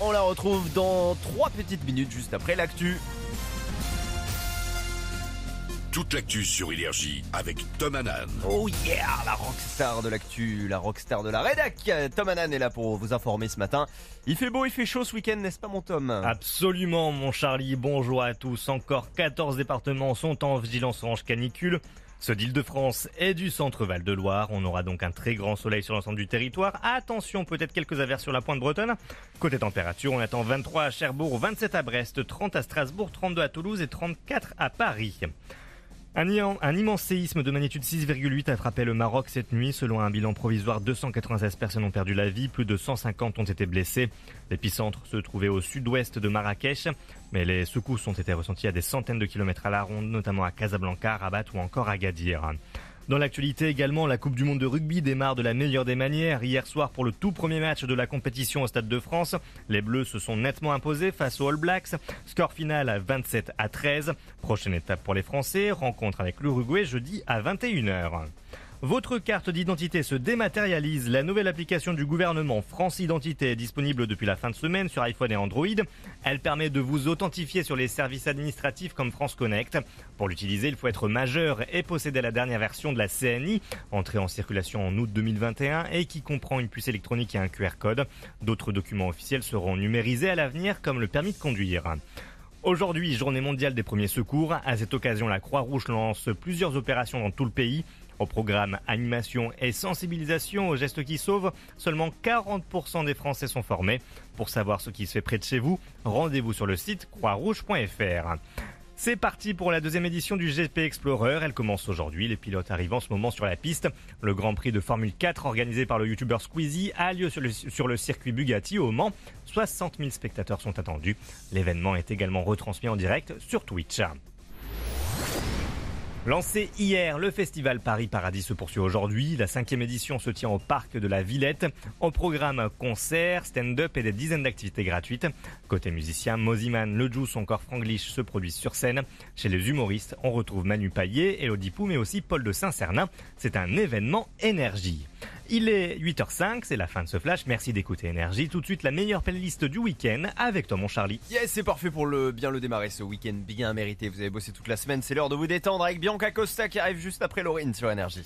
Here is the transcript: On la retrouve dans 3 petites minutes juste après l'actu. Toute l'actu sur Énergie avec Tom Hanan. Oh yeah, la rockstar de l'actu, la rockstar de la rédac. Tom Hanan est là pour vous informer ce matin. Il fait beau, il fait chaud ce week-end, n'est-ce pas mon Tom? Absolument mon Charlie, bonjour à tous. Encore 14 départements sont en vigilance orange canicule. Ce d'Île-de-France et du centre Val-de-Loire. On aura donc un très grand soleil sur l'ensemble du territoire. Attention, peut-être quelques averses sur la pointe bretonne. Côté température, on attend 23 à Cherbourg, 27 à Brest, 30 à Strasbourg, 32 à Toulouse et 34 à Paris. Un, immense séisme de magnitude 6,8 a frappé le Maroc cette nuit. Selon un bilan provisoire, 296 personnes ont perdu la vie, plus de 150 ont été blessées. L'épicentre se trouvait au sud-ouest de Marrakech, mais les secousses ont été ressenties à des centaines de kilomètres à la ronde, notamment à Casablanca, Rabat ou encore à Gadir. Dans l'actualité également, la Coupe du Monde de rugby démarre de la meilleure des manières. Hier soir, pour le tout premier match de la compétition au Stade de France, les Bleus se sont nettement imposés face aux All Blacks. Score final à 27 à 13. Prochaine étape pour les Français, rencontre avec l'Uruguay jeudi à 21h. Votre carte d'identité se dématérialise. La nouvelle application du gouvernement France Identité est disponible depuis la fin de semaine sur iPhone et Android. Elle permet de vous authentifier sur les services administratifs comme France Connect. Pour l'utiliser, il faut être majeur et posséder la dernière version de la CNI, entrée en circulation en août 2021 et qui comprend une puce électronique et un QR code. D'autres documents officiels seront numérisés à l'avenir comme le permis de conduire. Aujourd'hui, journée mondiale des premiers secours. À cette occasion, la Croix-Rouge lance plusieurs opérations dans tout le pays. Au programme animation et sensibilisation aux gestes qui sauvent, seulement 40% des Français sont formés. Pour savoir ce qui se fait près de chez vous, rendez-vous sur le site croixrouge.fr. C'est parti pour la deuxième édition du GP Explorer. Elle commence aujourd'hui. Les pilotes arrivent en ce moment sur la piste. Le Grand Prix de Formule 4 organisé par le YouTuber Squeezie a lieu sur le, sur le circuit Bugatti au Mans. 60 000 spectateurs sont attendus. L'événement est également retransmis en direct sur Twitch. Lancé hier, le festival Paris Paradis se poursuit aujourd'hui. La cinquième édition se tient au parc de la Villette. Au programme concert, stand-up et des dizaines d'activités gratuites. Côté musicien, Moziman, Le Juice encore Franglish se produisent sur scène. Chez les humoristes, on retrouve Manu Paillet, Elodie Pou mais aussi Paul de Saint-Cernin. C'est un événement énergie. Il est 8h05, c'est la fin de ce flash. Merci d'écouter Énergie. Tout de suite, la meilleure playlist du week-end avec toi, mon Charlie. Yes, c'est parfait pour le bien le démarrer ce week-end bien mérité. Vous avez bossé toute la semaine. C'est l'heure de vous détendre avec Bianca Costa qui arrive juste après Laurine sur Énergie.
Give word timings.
On 0.00 0.12
la 0.12 0.20
retrouve 0.20 0.72
dans 0.74 1.16
3 1.16 1.50
petites 1.50 1.84
minutes 1.84 2.12
juste 2.12 2.32
après 2.32 2.54
l'actu. 2.54 2.98
Toute 5.90 6.12
l'actu 6.12 6.44
sur 6.44 6.70
Énergie 6.70 7.24
avec 7.32 7.56
Tom 7.78 7.94
Hanan. 7.94 8.28
Oh 8.46 8.68
yeah, 8.84 9.06
la 9.24 9.32
rockstar 9.32 10.02
de 10.02 10.08
l'actu, 10.08 10.68
la 10.68 10.78
rockstar 10.78 11.22
de 11.22 11.30
la 11.30 11.40
rédac. 11.40 11.90
Tom 12.14 12.28
Hanan 12.28 12.52
est 12.52 12.58
là 12.58 12.70
pour 12.70 12.96
vous 12.96 13.12
informer 13.14 13.48
ce 13.48 13.58
matin. 13.58 13.86
Il 14.26 14.36
fait 14.36 14.50
beau, 14.50 14.64
il 14.64 14.70
fait 14.70 14.86
chaud 14.86 15.04
ce 15.04 15.14
week-end, 15.14 15.36
n'est-ce 15.36 15.58
pas 15.58 15.66
mon 15.66 15.80
Tom? 15.80 16.10
Absolument 16.10 17.10
mon 17.10 17.32
Charlie, 17.32 17.74
bonjour 17.74 18.22
à 18.22 18.34
tous. 18.34 18.68
Encore 18.68 19.12
14 19.14 19.56
départements 19.56 20.14
sont 20.14 20.44
en 20.44 20.58
vigilance 20.58 21.02
orange 21.02 21.24
canicule. 21.24 21.80
Ce 22.20 22.32
d'Île-de-France 22.32 23.08
et 23.18 23.32
du 23.32 23.48
centre 23.48 23.86
Val-de-Loire. 23.86 24.48
On 24.50 24.64
aura 24.64 24.82
donc 24.82 25.02
un 25.02 25.12
très 25.12 25.36
grand 25.36 25.56
soleil 25.56 25.82
sur 25.82 25.94
l'ensemble 25.94 26.16
du 26.16 26.26
territoire. 26.26 26.78
Attention, 26.82 27.44
peut-être 27.44 27.72
quelques 27.72 28.00
averses 28.00 28.22
sur 28.22 28.32
la 28.32 28.40
pointe 28.40 28.60
bretonne. 28.60 28.94
Côté 29.38 29.58
température, 29.58 30.12
on 30.12 30.18
attend 30.18 30.42
23 30.42 30.82
à 30.84 30.90
Cherbourg, 30.90 31.38
27 31.38 31.74
à 31.76 31.82
Brest, 31.82 32.26
30 32.26 32.56
à 32.56 32.62
Strasbourg, 32.62 33.10
32 33.10 33.40
à 33.40 33.48
Toulouse 33.48 33.80
et 33.80 33.88
34 33.88 34.54
à 34.58 34.68
Paris. 34.68 35.20
Un, 36.14 36.74
immense 36.74 37.02
séisme 37.02 37.42
de 37.44 37.50
magnitude 37.50 37.84
6,8 37.84 38.50
a 38.50 38.56
frappé 38.56 38.84
le 38.84 38.92
Maroc 38.92 39.28
cette 39.28 39.52
nuit. 39.52 39.72
Selon 39.72 40.00
un 40.00 40.10
bilan 40.10 40.32
provisoire, 40.32 40.80
296 40.80 41.54
personnes 41.56 41.84
ont 41.84 41.90
perdu 41.90 42.14
la 42.14 42.28
vie, 42.28 42.48
plus 42.48 42.64
de 42.64 42.76
150 42.76 43.38
ont 43.38 43.44
été 43.44 43.66
blessées. 43.66 44.08
L'épicentre 44.50 45.06
se 45.06 45.18
trouvait 45.18 45.48
au 45.48 45.60
sud-ouest 45.60 46.18
de 46.18 46.28
Marrakech, 46.28 46.88
mais 47.30 47.44
les 47.44 47.66
secousses 47.66 48.06
ont 48.08 48.14
été 48.14 48.32
ressenties 48.32 48.66
à 48.66 48.72
des 48.72 48.80
centaines 48.80 49.18
de 49.18 49.26
kilomètres 49.26 49.66
à 49.66 49.70
la 49.70 49.82
ronde, 49.82 50.06
notamment 50.06 50.44
à 50.44 50.50
Casablanca, 50.50 51.18
Rabat 51.18 51.44
ou 51.54 51.58
encore 51.58 51.88
à 51.88 51.98
Gadir. 51.98 52.52
Dans 53.08 53.16
l'actualité 53.16 53.68
également, 53.68 54.06
la 54.06 54.18
Coupe 54.18 54.34
du 54.34 54.44
Monde 54.44 54.58
de 54.58 54.66
rugby 54.66 55.00
démarre 55.00 55.34
de 55.34 55.40
la 55.40 55.54
meilleure 55.54 55.86
des 55.86 55.94
manières. 55.94 56.44
Hier 56.44 56.66
soir, 56.66 56.90
pour 56.90 57.06
le 57.06 57.12
tout 57.12 57.32
premier 57.32 57.58
match 57.58 57.84
de 57.84 57.94
la 57.94 58.06
compétition 58.06 58.62
au 58.62 58.66
Stade 58.66 58.86
de 58.86 59.00
France, 59.00 59.34
les 59.70 59.80
Bleus 59.80 60.04
se 60.04 60.18
sont 60.18 60.36
nettement 60.36 60.74
imposés 60.74 61.10
face 61.10 61.40
aux 61.40 61.48
All 61.48 61.56
Blacks. 61.56 61.94
Score 62.26 62.52
final 62.52 62.90
à 62.90 62.98
27 62.98 63.52
à 63.56 63.70
13. 63.70 64.12
Prochaine 64.42 64.74
étape 64.74 65.02
pour 65.02 65.14
les 65.14 65.22
Français, 65.22 65.70
rencontre 65.70 66.20
avec 66.20 66.38
l'Uruguay 66.40 66.84
jeudi 66.84 67.22
à 67.26 67.40
21h. 67.40 68.26
Votre 68.80 69.18
carte 69.18 69.50
d'identité 69.50 70.04
se 70.04 70.14
dématérialise. 70.14 71.08
La 71.08 71.24
nouvelle 71.24 71.48
application 71.48 71.94
du 71.94 72.06
gouvernement 72.06 72.62
France 72.62 73.00
Identité 73.00 73.50
est 73.50 73.56
disponible 73.56 74.06
depuis 74.06 74.24
la 74.24 74.36
fin 74.36 74.50
de 74.50 74.54
semaine 74.54 74.88
sur 74.88 75.02
iPhone 75.02 75.32
et 75.32 75.36
Android. 75.36 75.66
Elle 76.22 76.38
permet 76.38 76.70
de 76.70 76.78
vous 76.78 77.08
authentifier 77.08 77.64
sur 77.64 77.74
les 77.74 77.88
services 77.88 78.28
administratifs 78.28 78.92
comme 78.92 79.10
France 79.10 79.34
Connect. 79.34 79.78
Pour 80.16 80.28
l'utiliser, 80.28 80.68
il 80.68 80.76
faut 80.76 80.86
être 80.86 81.08
majeur 81.08 81.62
et 81.74 81.82
posséder 81.82 82.20
la 82.20 82.30
dernière 82.30 82.60
version 82.60 82.92
de 82.92 82.98
la 82.98 83.08
CNI, 83.08 83.60
entrée 83.90 84.18
en 84.18 84.28
circulation 84.28 84.86
en 84.86 84.96
août 84.96 85.10
2021 85.12 85.86
et 85.90 86.04
qui 86.04 86.22
comprend 86.22 86.60
une 86.60 86.68
puce 86.68 86.86
électronique 86.86 87.34
et 87.34 87.38
un 87.38 87.48
QR 87.48 87.70
code. 87.80 88.06
D'autres 88.42 88.70
documents 88.70 89.08
officiels 89.08 89.42
seront 89.42 89.76
numérisés 89.76 90.30
à 90.30 90.36
l'avenir 90.36 90.82
comme 90.82 91.00
le 91.00 91.08
permis 91.08 91.32
de 91.32 91.38
conduire. 91.38 91.96
Aujourd'hui, 92.62 93.14
journée 93.14 93.40
mondiale 93.40 93.74
des 93.74 93.82
premiers 93.82 94.08
secours. 94.08 94.52
À 94.64 94.76
cette 94.76 94.94
occasion, 94.94 95.26
la 95.26 95.40
Croix-Rouge 95.40 95.88
lance 95.88 96.28
plusieurs 96.40 96.76
opérations 96.76 97.20
dans 97.20 97.32
tout 97.32 97.44
le 97.44 97.50
pays. 97.50 97.84
Au 98.18 98.26
programme 98.26 98.78
animation 98.86 99.52
et 99.60 99.72
sensibilisation 99.72 100.68
aux 100.68 100.76
gestes 100.76 101.04
qui 101.04 101.18
sauvent, 101.18 101.52
seulement 101.76 102.10
40% 102.24 103.04
des 103.04 103.14
Français 103.14 103.46
sont 103.46 103.62
formés. 103.62 104.00
Pour 104.36 104.48
savoir 104.48 104.80
ce 104.80 104.90
qui 104.90 105.06
se 105.06 105.12
fait 105.12 105.20
près 105.20 105.38
de 105.38 105.44
chez 105.44 105.58
vous, 105.58 105.78
rendez-vous 106.04 106.52
sur 106.52 106.66
le 106.66 106.76
site 106.76 107.08
croixrouge.fr. 107.10 108.36
C'est 109.00 109.14
parti 109.14 109.54
pour 109.54 109.70
la 109.70 109.80
deuxième 109.80 110.06
édition 110.06 110.36
du 110.36 110.50
GP 110.50 110.78
Explorer. 110.78 111.38
Elle 111.40 111.54
commence 111.54 111.88
aujourd'hui. 111.88 112.26
Les 112.26 112.36
pilotes 112.36 112.72
arrivent 112.72 112.94
en 112.94 112.98
ce 112.98 113.10
moment 113.10 113.30
sur 113.30 113.44
la 113.44 113.54
piste. 113.54 113.88
Le 114.22 114.34
Grand 114.34 114.54
Prix 114.54 114.72
de 114.72 114.80
Formule 114.80 115.12
4 115.16 115.46
organisé 115.46 115.86
par 115.86 116.00
le 116.00 116.08
YouTuber 116.08 116.38
Squeezie 116.40 116.90
a 116.96 117.12
lieu 117.12 117.30
sur 117.30 117.40
le, 117.40 117.52
sur 117.52 117.86
le 117.86 117.96
circuit 117.96 118.32
Bugatti 118.32 118.80
au 118.80 118.90
Mans. 118.90 119.12
60 119.44 119.98
000 119.98 120.10
spectateurs 120.10 120.60
sont 120.60 120.80
attendus. 120.80 121.16
L'événement 121.52 121.94
est 121.94 122.10
également 122.10 122.42
retransmis 122.42 122.88
en 122.88 122.96
direct 122.96 123.34
sur 123.38 123.64
Twitch. 123.64 124.00
Lancé 126.28 126.68
hier, 126.78 127.18
le 127.18 127.30
festival 127.30 127.80
Paris 127.80 128.06
Paradis 128.06 128.42
se 128.42 128.52
poursuit 128.52 128.80
aujourd'hui. 128.80 129.34
La 129.38 129.46
cinquième 129.46 129.80
édition 129.80 130.18
se 130.18 130.28
tient 130.28 130.50
au 130.50 130.58
parc 130.58 130.98
de 130.98 131.08
la 131.08 131.22
Villette. 131.22 131.64
Au 132.00 132.10
programme 132.10 132.68
concert, 132.78 133.46
stand-up 133.46 133.96
et 133.96 134.02
des 134.02 134.12
dizaines 134.12 134.42
d'activités 134.42 134.84
gratuites. 134.84 135.26
Côté 135.68 135.90
musicien, 135.90 136.36
Moziman, 136.36 136.94
Le 136.94 137.10
Juice 137.10 137.34
encore 137.36 137.62
Franglish 137.62 138.10
se 138.10 138.20
produisent 138.20 138.56
sur 138.56 138.74
scène. 138.74 139.04
Chez 139.36 139.48
les 139.48 139.70
humoristes, 139.70 140.16
on 140.22 140.30
retrouve 140.30 140.66
Manu 140.66 140.90
Paillet, 140.90 141.42
Elodie 141.42 141.70
Pou 141.70 141.86
mais 141.86 141.96
aussi 141.96 142.20
Paul 142.20 142.44
de 142.44 142.52
Saint-Cernin. 142.52 143.08
C'est 143.38 143.56
un 143.56 143.74
événement 143.78 144.28
énergie. 144.40 145.06
Il 145.50 145.70
est 145.70 145.98
8h05, 145.98 146.60
c'est 146.64 146.76
la 146.76 146.86
fin 146.86 147.02
de 147.02 147.08
ce 147.08 147.18
flash. 147.18 147.46
Merci 147.46 147.72
d'écouter 147.72 148.08
Énergie. 148.08 148.50
Tout 148.50 148.60
de 148.60 148.66
suite, 148.66 148.82
la 148.82 148.90
meilleure 148.90 149.22
playlist 149.22 149.64
du 149.64 149.78
week-end 149.78 150.24
avec 150.36 150.66
toi, 150.66 150.76
mon 150.76 150.88
Charlie. 150.88 151.20
Yes, 151.30 151.50
c'est 151.50 151.62
parfait 151.62 151.90
pour 151.90 152.04
le 152.04 152.32
bien 152.32 152.50
le 152.50 152.60
démarrer 152.60 152.90
ce 152.90 153.02
week-end 153.02 153.32
bien 153.32 153.72
mérité. 153.72 154.10
Vous 154.10 154.20
avez 154.20 154.28
bossé 154.28 154.52
toute 154.52 154.68
la 154.68 154.76
semaine. 154.76 155.00
C'est 155.00 155.14
l'heure 155.14 155.30
de 155.30 155.36
vous 155.36 155.46
détendre 155.46 155.84
avec 155.84 156.00
Bianca 156.00 156.30
Costa 156.32 156.68
qui 156.68 156.78
arrive 156.78 156.98
juste 156.98 157.22
après 157.22 157.42
Laurine 157.42 157.72
sur 157.72 157.90
Énergie. 157.90 158.24